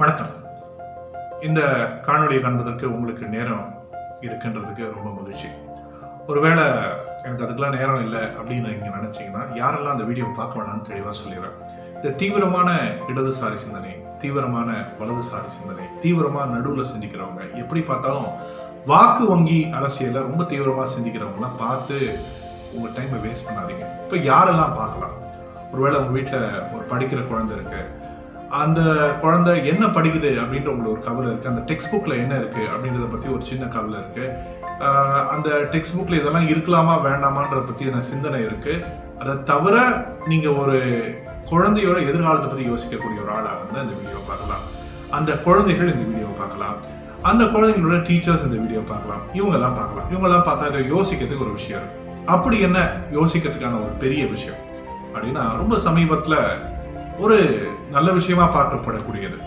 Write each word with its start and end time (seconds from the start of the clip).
வணக்கம். 0.00 0.32
இந்த 1.46 1.60
காணொளியை 2.06 2.40
காண்பதற்கு 2.42 2.84
உங்களுக்கு 2.96 3.24
நேரம் 3.32 3.64
இருக்குன்றதுக்கு 4.26 4.84
ரொம்ப 4.96 5.08
மகிழ்ச்சி. 5.16 5.48
ஒருவேளை 6.30 6.64
எனக்கு 7.24 7.44
அதுக்கெல்லாம் 7.44 7.76
நேரம் 7.78 8.02
இல்லை 8.04 8.22
அப்படின்னு 8.38 8.68
நீங்கள் 8.74 8.94
நினச்சிங்கன்னா 8.98 9.42
யாரெல்லாம் 9.60 9.96
அந்த 9.96 10.06
வீடியோ 10.10 10.26
பார்க்க 10.38 10.60
வேணாம்னு 10.60 10.86
தெளிவாக 10.90 11.14
சொல்லிடுறேன். 11.22 11.56
இந்த 11.96 12.14
தீவிரமான 12.22 12.68
இடதுசாரி 13.10 13.58
சிந்தனை 13.64 13.92
தீவிரமான 14.22 14.70
வலதுசாரி 15.00 15.50
சிந்தனை 15.58 15.86
தீவிரமாக 16.04 16.46
நடுவில் 16.54 16.90
சிந்திக்கிறவங்க 16.92 17.42
எப்படி 17.62 17.82
பார்த்தாலும் 17.90 18.32
வாக்கு 18.92 19.26
வங்கி 19.34 19.60
அரசியலை 19.78 20.22
ரொம்ப 20.30 20.44
தீவிரமாக 20.52 20.88
சிந்திக்கிறவங்களாம் 20.96 21.60
பார்த்து 21.64 21.96
உங்கள் 22.74 22.94
டைமை 22.98 23.20
வேஸ்ட் 23.26 23.48
பண்ணாதீங்க. 23.48 23.86
இப்போ 24.04 24.18
யாரெல்லாம் 24.32 24.78
பார்க்கலாம்? 24.82 25.16
ஒருவேளை 25.72 25.96
உங்கள் 26.02 26.18
வீட்டில் 26.18 26.46
ஒரு 26.76 26.84
படிக்கிற 26.92 27.22
குழந்தை 27.32 27.54
இருக்குது 27.58 28.06
அந்த 28.50 28.80
குழந்தை 29.20 29.52
என்ன 29.70 29.86
படிக்குது 29.86 30.30
அப்படின்ற 30.42 30.68
உங்களுக்கு 30.72 30.94
ஒரு 30.96 31.02
கவலை 31.06 31.28
இருக்குது 31.30 31.52
அந்த 31.52 31.62
டெக்ஸ்ட் 31.70 31.90
புக்கில் 31.92 32.20
என்ன 32.22 32.34
இருக்குது 32.40 32.70
அப்படின்றத 32.74 33.08
பற்றி 33.14 33.28
ஒரு 33.36 33.44
சின்ன 33.50 33.64
கவலை 33.74 33.98
இருக்குது 34.02 34.56
அந்த 35.34 35.48
டெக்ஸ்ட் 35.72 35.96
புக்கில் 35.98 36.20
இதெல்லாம் 36.20 36.48
இருக்கலாமா 36.52 36.94
வேண்டாமான்ற 37.08 37.60
பற்றின 37.68 38.02
சிந்தனை 38.10 38.40
இருக்குது 38.48 38.84
அதை 39.20 39.34
தவிர 39.50 39.76
நீங்கள் 40.26 40.58
ஒரு 40.62 40.78
குழந்தையோட 41.50 41.98
எதிர்காலத்தை 42.10 42.48
பற்றி 42.48 42.64
யோசிக்கக்கூடிய 42.72 43.18
ஒரு 43.24 43.32
ஆளாக 43.36 43.58
வந்து 43.64 43.82
அந்த 43.84 43.94
வீடியோ 44.00 44.20
பார்க்கலாம். 44.30 44.64
அந்த 45.18 45.30
குழந்தைகள் 45.46 45.92
இந்த 45.92 46.04
வீடியோவை 46.08 46.34
பார்க்கலாம். 46.42 46.76
அந்த 47.22 47.44
குழந்தைங்களோட 47.44 48.00
டீச்சர்ஸ் 48.08 48.44
இந்த 48.48 48.56
வீடியோ 48.64 48.80
பார்க்கலாம். 48.90 49.22
இவங்கெல்லாம் 49.38 49.78
பார்க்கலாம். 49.80 50.08
இவங்கெல்லாம் 50.12 50.46
பார்த்தா 50.48 50.82
யோசிக்கிறதுக்கு 50.94 51.46
ஒரு 51.46 51.54
விஷயம். 51.60 51.86
இருக்கு 51.86 52.06
அப்படி 52.34 52.60
என்ன 52.60 52.78
யோசிக்கிறதுக்கான 53.18 53.80
ஒரு 53.84 53.94
பெரிய 54.04 54.26
விஷயம்? 54.34 54.60
அப்படின்னா 55.14 55.44
ரொம்ப 55.60 55.78
சமீபத்தில் 55.84 56.38
ஒரு 57.24 57.36
நல்ல 57.94 58.08
விஷயமா 58.16 58.44
பார்க்கப்படக்கூடியது. 58.56 59.38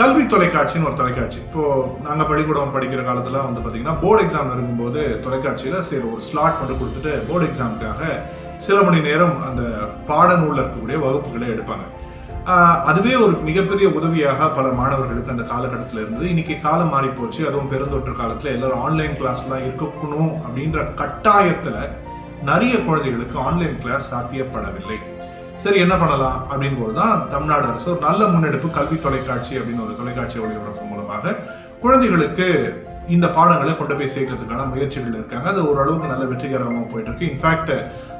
கல்வி 0.00 0.22
தொலைக்காட்சின்னு 0.32 0.88
ஒரு 0.88 0.98
தொலைக்காட்சி. 1.00 1.38
இப்போ 1.46 1.62
நாங்க 2.06 2.22
பள்ளிக்கூடம் 2.30 2.74
படிக்கிற 2.74 3.02
காலத்துல 3.06 3.42
வந்து 3.46 3.62
பாத்தீங்கன்னா 3.64 3.94
போர்டு 4.02 4.24
எக்ஸாம் 4.24 4.50
இருக்கும்போது 4.54 5.02
தொலைக்காட்சியில 5.26 5.78
சரி 5.90 6.04
ஒரு 6.12 6.22
ஸ்லாட் 6.26 6.58
மட்டும் 6.60 6.80
கொடுத்துட்டு 6.80 7.12
போர்டு 7.28 7.46
எக்ஸாமுக்காக 7.48 8.10
சில 8.64 8.76
மணி 8.86 9.00
நேரம் 9.08 9.36
அந்த 9.48 9.62
பாடநூல்ல 10.10 10.60
இருக்கக்கூடிய 10.62 10.98
வகுப்புகளை 11.06 11.48
எடுப்பாங்க. 11.54 11.86
அதுவே 12.90 13.14
ஒரு 13.24 13.34
மிகப்பெரிய 13.48 13.86
உதவியாக 13.98 14.50
பல 14.58 14.66
மாணவர்களுக்கு 14.80 15.34
அந்த 15.34 15.44
காலகட்டத்தில் 15.52 16.02
இருந்தது. 16.02 16.26
இன்னைக்கு 16.32 16.54
காலம் 16.66 16.92
மாறி 16.94 17.08
போச்சு 17.18 17.40
அதுவும் 17.48 17.72
பெருந்தொற்று 17.72 18.14
காலத்தில் 18.20 18.54
எல்லாரும் 18.56 18.84
ஆன்லைன் 18.86 19.18
கிளாஸ்லாம் 19.20 19.66
இருக்கணும் 19.68 20.32
அப்படின்ற 20.44 20.84
கட்டாயத்தில் 21.02 21.82
நிறைய 22.50 22.74
குழந்தைகளுக்கு 22.86 23.36
ஆன்லைன் 23.48 23.76
கிளாஸ் 23.84 24.14
சாத்தியப்படவில்லை. 24.14 24.98
சரி 25.62 25.78
என்ன 25.84 25.94
பண்ணலாம் 26.00 26.38
அப்படின்னு 26.50 26.78
போது 26.80 26.94
தான் 27.00 27.22
தமிழ்நாடு 27.32 27.66
அரசு 27.70 27.88
ஒரு 27.92 28.00
நல்ல 28.08 28.22
முன்னெடுப்பு 28.32 28.68
கல்வி 28.78 28.96
தொலைக்காட்சி 29.04 29.54
அப்படின்னு 29.58 29.84
ஒரு 29.86 29.94
தொலைக்காட்சி 30.00 30.36
ஒளிபரப்பு 30.44 30.84
மூலமாக 30.90 31.34
குழந்தைகளுக்கு 31.84 32.46
இந்த 33.14 33.26
பாடங்களை 33.36 33.72
கொண்டு 33.76 33.94
போய் 33.98 34.12
சேர்க்கறதுக்கான 34.14 34.62
முயற்சிகள் 34.70 35.16
இருக்காங்க. 35.18 35.46
அது 35.52 35.60
ஓரளவுக்கு 35.70 36.12
நல்ல 36.12 36.24
வெற்றிகரமாக 36.30 36.86
போயிட்டு 36.92 37.10
இருக்கு 37.10 37.28
இன்ஃபேக்ட் 37.32 37.72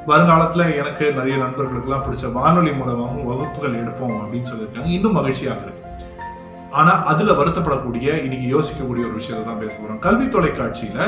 வருங்காலத்தில் 0.09 0.73
எனக்கு 0.81 1.05
நிறைய 1.17 1.37
நண்பர்களுக்கெல்லாம் 1.43 2.05
பிடிச்ச 2.05 2.31
வானொலி 2.37 2.71
மூலமாகவும் 2.79 3.27
வகுப்புகள் 3.31 3.79
எடுப்போம் 3.81 4.15
அப்படின்னு 4.23 4.49
சொல்லியிருக்காங்க. 4.51 4.91
இன்னும் 4.97 5.17
மகிழ்ச்சியாக 5.19 5.65
இருக்கு. 5.65 5.83
ஆனால் 6.79 7.01
அதில் 7.11 7.37
வருத்தப்படக்கூடிய 7.39 8.07
இன்னைக்கு 8.25 8.47
யோசிக்கக்கூடிய 8.55 9.03
ஒரு 9.09 9.17
விஷயத்தை 9.19 9.43
தான் 9.49 9.61
பேச 9.63 9.73
போகிறோம் 9.77 10.01
கல்வி 10.07 10.27
தொலைக்காட்சியில் 10.37 11.03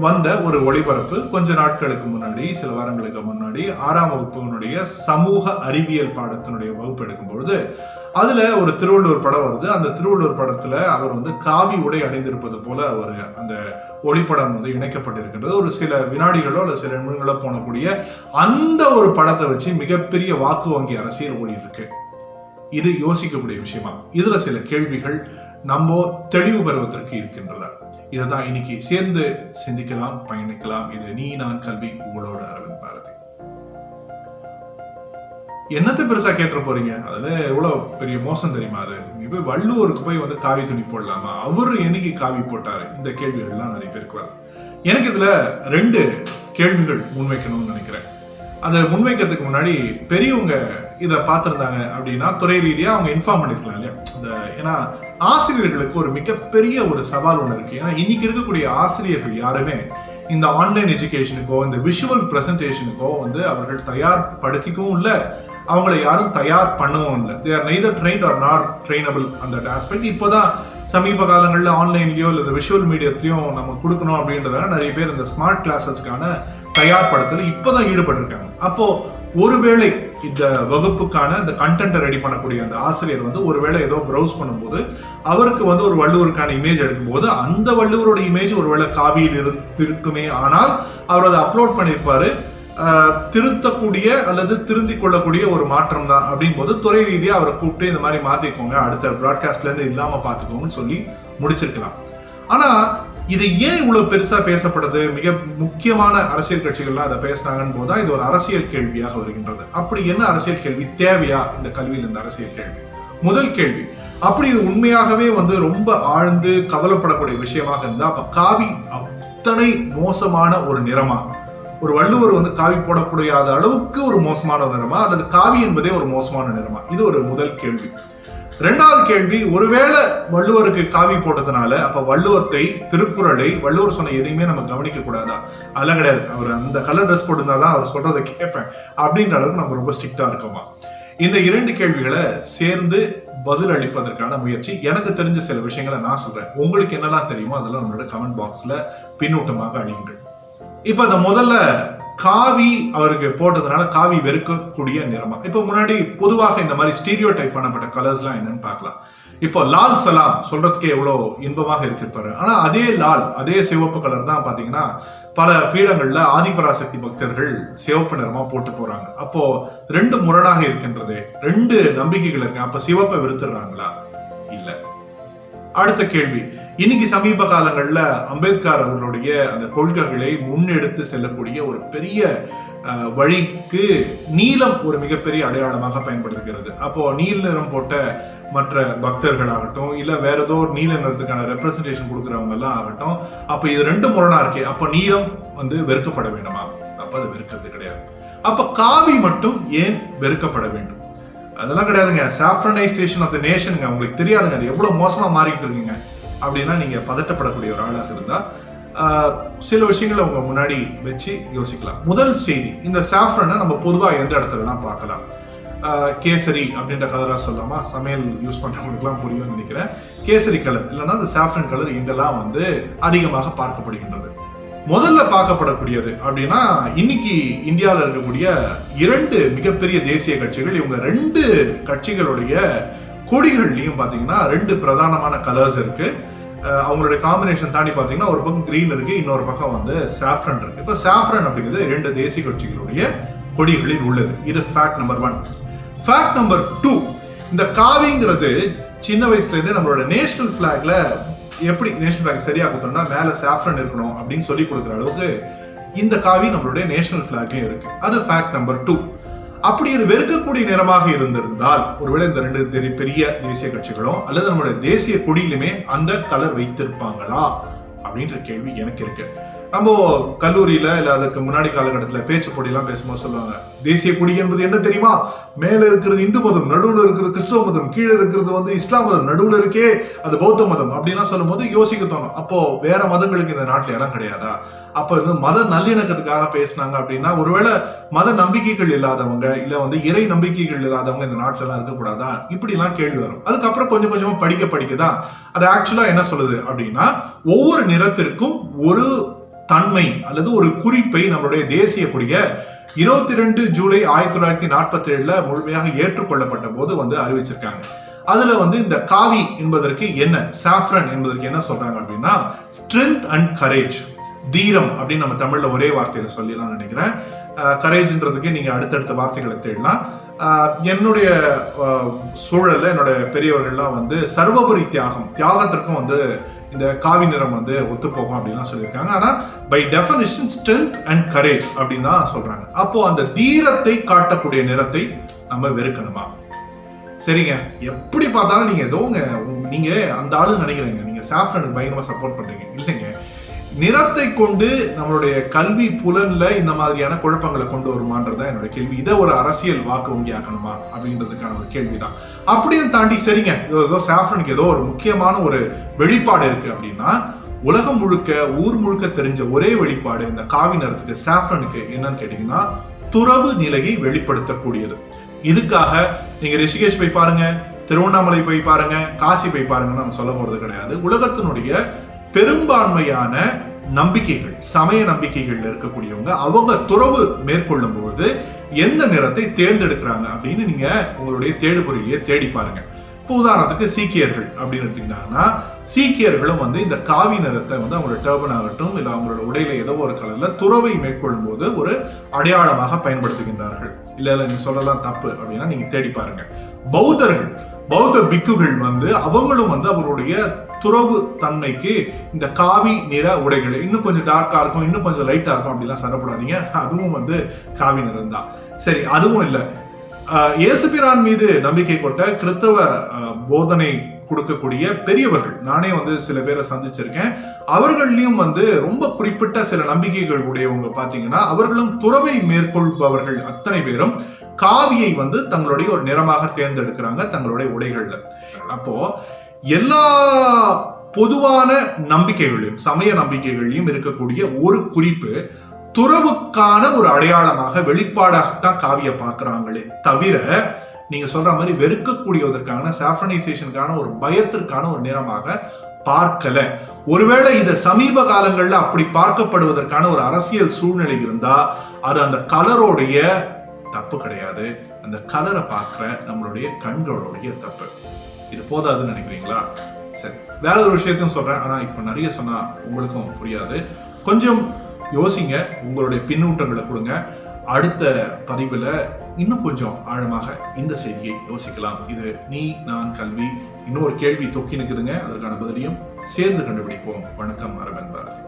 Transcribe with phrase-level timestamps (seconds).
[0.00, 7.04] வந்த ஒரு ஒளிபரப்பு கொஞ்ச நாட்களுக்கு முன்னாடி சில வாரங்களுக்கு முன்னாடி ஆறாம் வகுப்பினுடைய சமூக அறிவியல் பாடத்தினுடைய வகுப்பு
[7.04, 7.76] எடுக்கும்பொழுது
[8.12, 9.66] அதுல ஒரு திருவள்ளுவர் படம் வருது.
[9.66, 13.54] அந்த திருவள்ளுவர் படத்துல அவர் வந்து காவி உடை அணிந்திருப்பது போல ஒரு அந்த
[14.02, 15.54] ஒளிப்படம் வந்து இணைக்கப்பட்டிருக்கின்றது.
[15.54, 17.98] ஒரு சில வினாடிகளோ அல்லது சில நிமிடங்களோ போனக்கூடிய
[18.30, 21.88] அந்த ஒரு படத்தை வச்சு மிகப்பெரிய வாக்கு வங்கி அரசியல் ஓடி இருக்கு
[22.70, 23.90] இது யோசிக்கக்கூடிய விஷயமா?
[24.12, 25.28] இதுல சில கேள்விகள்
[25.64, 27.81] நம்ம தெளிவு பெறுவதற்கு இருக்கின்றதா?
[28.14, 30.94] இதை தான் இன்னைக்கு சேர்ந்து சிந்திக்கலாம் பயணிக்கலாம்.
[30.96, 33.12] இது நீ நான் கல்வி உங்களோட அரவிந்த் பாரதி.
[35.68, 37.04] என்னத்தை பெருசா கேட்டு போறீங்க?
[37.04, 38.94] அதுல எவ்வளவு பெரிய மோசம் தெரியுமா அது?
[39.20, 41.38] இப்போ போய் வள்ளுவருக்கு போய் வந்து காவி துணி போடலாமா?
[41.40, 42.96] அவரு என்னைக்கு காவி போட்டாரு?
[42.96, 44.36] இந்த கேள்விகள் எல்லாம் நிறைய பேருக்கு வருது.
[44.82, 45.28] எனக்கு இதுல
[45.68, 48.06] ரெண்டு கேள்விகள் முன்வைக்கணும்னு நினைக்கிறேன்.
[48.60, 50.54] அதை முன்வைக்கிறதுக்கு முன்னாடி பெரியவங்க
[51.04, 53.94] இதை பார்த்துருந்தாங்க அப்படின்னா துறை ரீதியாக அவங்க இன்ஃபார்ம் பண்ணிருக்கலாம் இல்லையா?
[54.16, 54.28] இந்த
[54.60, 54.74] ஏன்னா
[55.32, 57.78] ஆசிரியர்களுக்கு ஒரு மிகப்பெரிய ஒரு சவால் ஒன்று இருக்கு.
[57.80, 59.78] ஏன்னா இன்னைக்கு இருக்கக்கூடிய ஆசிரியர்கள் யாருமே
[60.34, 65.16] இந்த ஆன்லைன் எஜுகேஷனுக்கோ இந்த விஷுவல் ப்ரெசன்டேஷனுக்கோ வந்து அவர்கள் தயார்படுத்திக்கவும் இல்லை.
[65.72, 67.34] அவங்கள யாரும் தயார் பண்ணவும் இல்லை.
[67.42, 70.48] They are neither train or not trainable அந்த ஆஸ்பெக்ட் இப்போதான்
[70.94, 76.22] சமீப காலங்களில் ஆன்லைன்லேயோ இல்லை விஷுவல் மீடியத்திலையும் நம்ம கொடுக்கணும் அப்படின்றதால நிறைய பேர் இந்த ஸ்மார்ட் கிளாஸஸ்க்கான
[76.78, 78.48] தயார்படுத்தல் இப்போதான் ஈடுபட்டிருக்காங்க.
[78.68, 79.88] அப்போது ஒருவேளை
[80.22, 84.78] இந்த வகுப்புக்கான இந்த கண்டென்ட்டை ரெடி பண்ணக்கூடிய அந்த ஆசிரியர் வந்து ஒருவேளை ஏதோ ப்ரௌஸ் பண்ணும்போது
[85.22, 90.72] அவருக்கு வந்து ஒரு வள்ளுவருக்கான இமேஜ் எடுக்கும்போது அந்த வள்ளுவரோட இமேஜ் ஒருவேளை காவியில் இரு- இருக்குமே ஆனால்
[91.06, 92.30] அவர் அதை அப்லோட் பண்ணியிருப்பாரு.
[93.32, 98.22] திருத்தக்கூடிய அல்லது திருந்திக் கொள்ளக்கூடிய ஒரு மாற்றம் தான் அப்படின் போது துறை ரீதியாக அவரை கூப்பிட்டு இந்த மாதிரி
[98.24, 100.98] மாற்றிக்கோங்க அடுத்த ப்ராட்காஸ்ட்லேருந்து இல்லாமல் பார்த்துக்கோங்கன்னு சொல்லி
[101.40, 101.96] முடிச்சிருக்கலாம்.
[102.48, 102.80] ஆனால்
[103.34, 105.00] இது ஏன் இவ்வளவு பெருசா பேசப்படுது?
[105.18, 109.64] மிக முக்கியமான அரசியல் கட்சிகள்லாம் அதை பேசுனாங்கன்னு போதா இது ஒரு அரசியல் கேள்வியாக வருகின்றது.
[109.80, 110.84] அப்படி என்ன அரசியல் கேள்வி?
[111.02, 111.40] தேவையா?
[111.56, 112.80] இந்த கல்வியில் இந்த அரசியல் கேள்வி.
[113.22, 113.84] முதல் கேள்வி
[114.28, 119.68] அப்படி இது உண்மையாகவே வந்து ரொம்ப ஆழ்ந்து கவலைப்படக்கூடிய விஷயமாக இருந்தா அப்ப காவி அத்தனை
[120.00, 121.18] மோசமான ஒரு நிறமா?
[121.80, 124.98] ஒரு வள்ளுவர் வந்து காவி போடக்கூடிய அளவுக்கு ஒரு மோசமான நிறமா?
[125.06, 126.80] அல்லது காவி என்பதே ஒரு மோசமான நிறமா?
[126.92, 127.88] இது ஒரு முதல் கேள்வி.
[128.60, 130.00] ரெண்டாவது கேள்வி ஒருவேளை
[130.32, 135.42] வள்ளுவருக்கு காவி போட்டதுனால அப்ப வள்ளுவத்தை திருக்குறளை வள்ளுவர் சொன்ன எதையுமே நம்ம கவனிக்க கூடாதா?
[135.74, 136.28] அதெல்லாம் கிடையாது.
[136.36, 138.62] அவர் அந்த கலர் ட்ரெஸ் போட்டிருந்தாதான் அவர் சொல்றதை கேட்பேன்.
[138.96, 140.62] அப்படின்ற அளவுக்கு நம்ம ரொம்ப ஸ்ட்ரிக்டா இருக்கோமா?
[141.18, 144.82] இந்த இரண்டு கேள்விகளை சேர்ந்து பதில் அளிப்பதற்கான முயற்சி.
[144.82, 146.50] எனக்கு தெரிஞ்ச சில விஷயங்களை நான் சொல்றேன்.
[146.54, 148.82] உங்களுக்கு என்னெல்லாம் தெரியுமோ அதெல்லாம் நம்மளோட கமெண்ட் பாக்ஸ்ல
[149.18, 150.20] பின்னூட்டமாக அழியுங்கள்.
[150.82, 151.54] இப்ப இந்த முதல்ல
[152.26, 155.36] காவி அவருக்கு போட்டதுனால காவி வெறுக்கக்கூடிய நிறமா.
[155.48, 158.98] இப்போ முன்னாடி பொதுவாக இந்த மாதிரி ஸ்டீரியோ டைப் பண்ணப்பட்ட கலர்ஸ்லாம் என்னன்னு பார்க்கலாம்.
[159.46, 164.84] இப்போ லால் சலாம் சொல்றதுக்கே எவ்வளவு இன்பமாக இருக்கிருப்பாரு ஆனா அதே லால் அதே சிவப்பு கலர் தான் பார்த்தீங்கன்னா
[165.34, 167.52] பல பீடங்கள்ல ஆதிபராசக்தி பக்தர்கள்
[167.84, 169.06] சிவப்பு நிறமா போட்டு போறாங்க.
[169.24, 169.42] அப்போ
[169.88, 172.66] ரெண்டு முரணாக இருக்கின்றது ரெண்டு நம்பிக்கைகள் இருக்கு?
[172.66, 173.88] அப்ப சிவப்பை வெறுத்துடுறாங்களா?
[174.50, 174.70] இல்ல.
[175.72, 176.42] அடுத்த கேள்வி.
[176.80, 177.98] இன்னைக்கு சமீப காலங்களில்
[178.32, 182.20] அம்பேத்கர் அவர்களுடைய அந்த கொள்கைகளை முன்னெடுத்து செல்லக்கூடிய ஒரு பெரிய
[183.18, 183.82] வழிக்கு
[184.38, 186.70] நீலம் ஒரு மிகப்பெரிய அடையாளமாக பயன்படுத்துகிறது.
[186.86, 187.94] அப்போ நீல் நிறம் போட்ட
[188.56, 193.18] மற்ற பக்தர்களாகட்டும் இல்ல வேற ஏதோ ஒரு நீல நிறத்துக்கான ரெப்ரசன்டேஷன் கொடுக்குறவங்க எல்லாம் ஆகட்டும்
[193.54, 195.28] அப்ப இது ரெண்டு முரணா இருக்கே அப்ப நீலம்
[195.60, 196.64] வந்து வெறுக்கப்பட வேண்டுமா?
[197.02, 198.02] அப்ப அது வெறுக்கிறது கிடையாது.
[198.50, 200.98] அப்ப காவி மட்டும் ஏன் வெறுக்கப்பட வேண்டும்?
[201.62, 202.26] அதெல்லாம் கிடையாதுங்க.
[202.40, 204.58] சாஃப்ரனைசேஷன் ஆஃப் த நேஷனுங்க உங்களுக்கு தெரியாதுங்க.
[204.60, 205.96] அது எவ்வளவு மோசமா மாறிக்கிட்டு இருக்குங்க.
[206.44, 208.38] அப்படின்னா நீங்க பதட்டப்படக்கூடிய ஒரு ஆளாக இருந்தா
[209.68, 212.00] சில விஷயங்களை உங்க முன்னாடி வச்சு யோசிக்கலாம்.
[212.10, 215.22] முதல் செய்தி இந்த சாஃப்ரனை நம்ம பொதுவாக எந்த இடத்துலலாம் பார்க்கலாம்.
[216.24, 217.78] கேசரி அப்படின்ற கலராக சொல்லாமா?
[217.92, 219.88] சமையல் யூஸ் பண்ணுறவங்களுக்குலாம் புரியும்னு நினைக்கிறேன்.
[220.26, 222.64] கேசரி கலர் இல்லைன்னா அந்த சாஃப்ரன் கலர் இங்கெல்லாம் வந்து
[223.08, 224.28] அதிகமாக பார்க்கப்படுகின்றது.
[224.92, 226.60] முதல்ல பார்க்கப்படக்கூடியது அப்படின்னா
[227.00, 227.34] இன்னைக்கு
[227.70, 228.46] இந்தியாவில் இருக்கக்கூடிய
[229.04, 231.42] இரண்டு மிகப்பெரிய தேசிய கட்சிகள் இவங்க ரெண்டு
[231.88, 232.54] கட்சிகளுடைய
[233.32, 236.16] கொடிகள்லையும் பார்த்தீங்கன்னா ரெண்டு பிரதானமான கலர்ஸ் இருக்குது
[236.88, 240.82] அவங்களுடைய காம்பினேஷன் தாண்டி பார்த்தீங்கன்னா ஒரு பக்கம் கிரீன் இருக்கு இன்னொரு பக்கம் வந்து சாஃப்ரன் இருக்கு.
[240.84, 243.08] இப்போ சாஃப்ரன் அப்படிங்கிறது ரெண்டு தேசிய கட்சிகளுடைய
[243.58, 244.34] கொடிகளில் உள்ளது.
[244.50, 245.36] இது fact number one
[246.06, 246.94] fact number two
[247.52, 248.50] இந்த காவிங்கிறது
[249.08, 250.94] சின்ன வயசுலேருந்தே நம்மளோட நேஷனல் ஃபிளாக்ல
[251.70, 255.28] எப்படி நேஷனல் ஃபிளாக் சரியா கொடுத்தோம்னா மேலே சாஃப்ரன் இருக்கணும் அப்படின்னு சொல்லி கொடுக்குற அளவுக்கு
[256.02, 257.88] இந்த காவி நம்மளுடைய நேஷனல் ஃபிளாக்லயும் இருக்கு.
[258.06, 258.94] அது ஃபேக்ட் நம்பர் டூ
[259.62, 265.16] அப்படி இது வெறுக்கக்கூடிய நிறமாக இருந்திருந்தால் ஒருவேளை இந்த ரெண்டு தெரி- பெரிய தேசிய கட்சிகளும் அல்லது நம்மளுடைய தேசிய
[265.16, 267.52] கொடியிலுமே அந்த கலர் வைத்திருப்பாங்களா?
[268.04, 269.30] அப்படின்ற கேள்வி எனக்கு இருக்கு.
[269.72, 269.90] நம்ம
[270.38, 273.52] கல்லூரியில இல்ல அதுக்கு முன்னாடி காலகட்டத்துல பேச்சு போட்டியெல்லாம் பேசும்போது சொல்லுவாங்க.
[273.82, 275.32] தேசிய கொடி என்பது என்ன தெரியுமா?
[275.56, 279.86] மேல இருக்கிறது இந்து மதம் நடுவுல இருக்கிறது கிறிஸ்துவ மதம் கீழே இருக்கிறது வந்து இஸ்லாம் மதம் நடுவுல இருக்கே
[280.22, 282.32] அது பௌத்த மதம் அப்படின்லாம் சொல்லும்போது யோசிக்க தோணும்.
[282.32, 284.52] அப்போ வேற மதங்களுக்கு இந்த நாட்டுல இடம் கிடையாதா?
[284.92, 287.72] அப்ப வந்து மத நல்லிணக்கத்துக்காக பேசினாங்க அப்படின்னா ஒருவேளை
[288.10, 292.30] மத நம்பிக்கைகள் இல்லாதவங்க இல்ல வந்து இறை நம்பிக்கைகள் இல்லாதவங்க இந்த நாட்டுல எல்லாம் இருக்கக்கூடாதா?
[292.48, 293.44] இப்படி எல்லாம் கேள்வி வரும்.
[293.44, 295.16] அதுக்கப்புறம் கொஞ்சம் கொஞ்சமா படிக்க படிக்கதான்.
[295.52, 297.06] அது ஆக்சுவலா என்ன சொல்லுது அப்படின்னா
[297.44, 299.31] ஒவ்வொரு நிறத்திற்கும் ஒரு
[299.72, 302.36] தன்மை அல்லது ஒரு குறிப்பை நம்மளுடைய தேசிய கொடிய
[303.02, 307.82] இருபத்தி ரெண்டு ஜூலை ஆயிரத்தி தொள்ளாயிரத்தி நாற்பத்தி ஏழுல முழுமையாக ஏற்றுக்கொள்ளப்பட்ட போது வந்து அறிவிச்சிருக்காங்க.
[308.32, 312.34] அதுல வந்து இந்த காவி என்பதற்கு என்ன சாஃப்ரன் என்பதற்கு என்ன சொல்றாங்க அப்படின்னா
[312.78, 313.98] ஸ்ட்ரென்த் அண்ட் கரேஜ்
[314.56, 317.12] தீரம் அப்படின்னு நம்ம தமிழ்ல ஒரே வார்த்தையில சொல்லிடலாம் நினைக்கிறேன்.
[317.84, 320.00] கரேஜ்ன்றதுக்கு நீங்க அடுத்தடுத்த வார்த்தைகளை தேடலாம்.
[320.92, 321.28] என்னுடைய
[322.44, 326.18] சூழல்ல என்னோட பெரியவர்கள்லாம் வந்து சர்வபரி தியாகம் தியாகத்திற்கும் வந்து
[326.72, 329.06] இந்த காவி நிறம் வந்து ஒத்துப்போகும் அப்படின்லாம் சொல்லியிருக்காங்க.
[329.06, 332.70] ஆனா by definition strength and courage அப்படின்னு தான் சொல்றாங்க.
[332.72, 335.14] அப்போ அந்த தீரத்தை காட்டக்கூடிய நிறத்தை
[335.48, 336.20] நம்ம வெறுக்கணுமா?
[337.26, 337.54] சரிங்க.
[337.80, 341.04] எப்படி பார்த்தாலும் நீங்க ஏதோ உங்க- நீங்க அந்த ஆளு நினைக்கிறீங்க.
[341.04, 343.16] நீங்க சாஃப்ரனுக்கு பயங்கரமா சப்போர்ட் பண்ணுறீங்க இல்லைங்க.
[343.80, 348.96] நிறத்தை கொண்டு நம்மளுடைய கல்வி புலன்ல இந்த மாதிரியான குழப்பங்களை கொண்டு வருமான்றதுதான் என்னோட கேள்வி.
[348.96, 352.12] இதை ஒரு அரசியல் வாக்கு வங்கி ஆக்கணுமா அப்படின்றதுக்கான ஒரு கேள்விதான்.
[352.44, 357.10] அப்படியும் தாண்டி சரிங்க ஏதோ சாஃப்ரனுக்கு ஏதோ ஒரு முக்கியமான ஒரு வெளிப்பாடு இருக்கு அப்படின்னா
[357.62, 362.62] உலகம் முழுக்க ஊர் முழுக்க தெரிஞ்ச ஒரே வெளிப்பாடு இந்த காவி நிறத்துக்கு சாஃப்ரனுக்கு என்னன்னு கேட்டீங்கன்னா
[363.10, 364.96] துறவு நிலையை வெளிப்படுத்தக்கூடியது.
[365.42, 366.06] இதுக்காக
[366.40, 367.44] நீங்க ரிஷிகேஷ் போய் பாருங்க
[367.86, 370.94] திருவண்ணாமலை போய் பாருங்க காசி போய் பாருங்கன்னு நான் சொல்ல போறது கிடையாது.
[371.08, 371.86] உலகத்தினுடைய
[372.34, 373.34] பெரும்பான்மையான
[373.98, 378.26] நம்பிக்கைகள் சமய நம்பிக்கைகள்ல இருக்கக்கூடியவங்க அவங்க துறவு மேற்கொள்ளும் பொழுது
[378.84, 380.86] எந்த நிறத்தை தேர்ந்தெடுக்கிறாங்க அப்படின்னு நீங்க
[381.18, 382.80] உங்களுடைய தேடுபொறியிலேயே தேடி பாருங்க.
[383.22, 385.44] இப்போ உதாரணத்துக்கு சீக்கியர்கள் அப்படின்னு எடுத்தீங்கன்னா
[385.92, 390.48] சீக்கியர்களும் வந்து இந்த காவி நிறத்தை வந்து அவங்களோட டர்பன் ஆகட்டும் இல்லை அவங்களோட உடையில ஏதோ ஒரு கலர்ல
[390.62, 391.92] துறவை மேற்கொள்ளும் போது ஒரு
[392.38, 393.92] அடையாளமாக பயன்படுத்துகின்றார்கள்.
[394.18, 396.42] இல்லை இல்லை நீங்க சொல்லலாம் தப்பு அப்படின்னா நீங்க தேடி பாருங்க.
[396.96, 397.48] பௌத்தர்கள்
[397.92, 400.34] பௌத்த பிக்குகள் வந்து அவங்களும் வந்து அவருடைய
[400.82, 401.94] துறவு தன்மைக்கு
[402.34, 406.56] இந்த காவி நிற உடைகள் இன்னும் கொஞ்சம் டார்க்காக இருக்கும் இன்னும் கொஞ்சம் லைட்டாக இருக்கும் அப்படிலாம் சரப்படாதீங்க.
[406.84, 407.36] அதுவும் வந்து
[407.80, 408.48] காவி நிறம் தான்.
[408.86, 409.62] சரி அதுவும் இல்லை.
[410.62, 412.76] இயேசுபிரான் மீது நம்பிக்கை கொண்ட கிறித்தவ
[413.50, 413.92] போதனை
[414.28, 417.32] கொடுக்கக்கூடிய பெரியவர்கள் நானே வந்து சில பேரை சந்திச்சிருக்கேன்.
[417.76, 424.14] அவர்கள்லயும் வந்து ரொம்ப குறிப்பிட்ட சில நம்பிக்கைகள் உடையவங்க பார்த்தீங்கன்னா அவர்களும் துறவை மேற்கொள்பவர்கள் அத்தனை பேரும்
[424.64, 428.16] காவியை வந்து தங்களுடைய ஒரு நிறமாக தேர்ந்தெடுக்கிறாங்க தங்களுடைய உடைகள்ல.
[428.76, 428.96] அப்போ
[429.62, 430.04] எல்லா
[431.12, 435.50] பொதுவான நம்பிக்கைகளையும் சமய நம்பிக்கைகளையும் இருக்கக்கூடிய ஒரு குறிப்பு
[435.98, 440.36] துறவுக்கான ஒரு அடையாளமாக வெளிப்பாடாகத்தான் காவியை பார்க்குறாங்களே தவிர
[441.08, 445.62] நீங்க சொல்ற மாதிரி வெறுக்கக்கூடியதற்கான சாஃப்ரனைசேஷனுக்கான ஒரு பயத்திற்கான ஒரு நிறமாக
[446.04, 446.58] பார்க்கல.
[447.06, 453.18] ஒருவேளை இந்த சமீப காலங்கள்ல அப்படி பார்க்கப்படுவதற்கான ஒரு அரசியல் சூழ்நிலை இருந்தா அது அந்த கலரோடைய
[453.92, 454.66] தப்பு கிடையாது.
[455.04, 457.86] அந்த கலரை பார்க்குற நம்மளுடைய கண்களுடைய தப்பு.
[458.54, 459.58] இது போதாதுன்னு நினைக்கிறீங்களா?
[460.20, 461.60] சரி வேற ஒரு விஷயத்தையும் சொல்றேன்.
[461.64, 463.78] ஆனால் இப்போ நிறைய சொன்னால் உங்களுக்கும் புரியாது.
[464.28, 464.60] கொஞ்சம்
[465.18, 465.54] யோசிங்க
[465.88, 467.12] உங்களுடைய பின்னூட்டங்களை கொடுங்க.
[467.74, 468.04] அடுத்த
[468.48, 468.88] பதிவில்
[469.42, 470.46] இன்னும் கொஞ்சம் ஆழமாக
[470.80, 471.98] இந்த செய்தியை யோசிக்கலாம்.
[472.12, 473.48] இது நீ நான் கல்வி
[473.86, 475.14] இன்னொரு கேள்வி தொக்கி நிற்குதுங்க.
[475.26, 475.98] அதற்கான பதிலையும்
[476.34, 477.22] சேர்ந்து கண்டுபிடிப்போம்.
[477.40, 478.40] வணக்கம் அரவிந்த் பாரதி.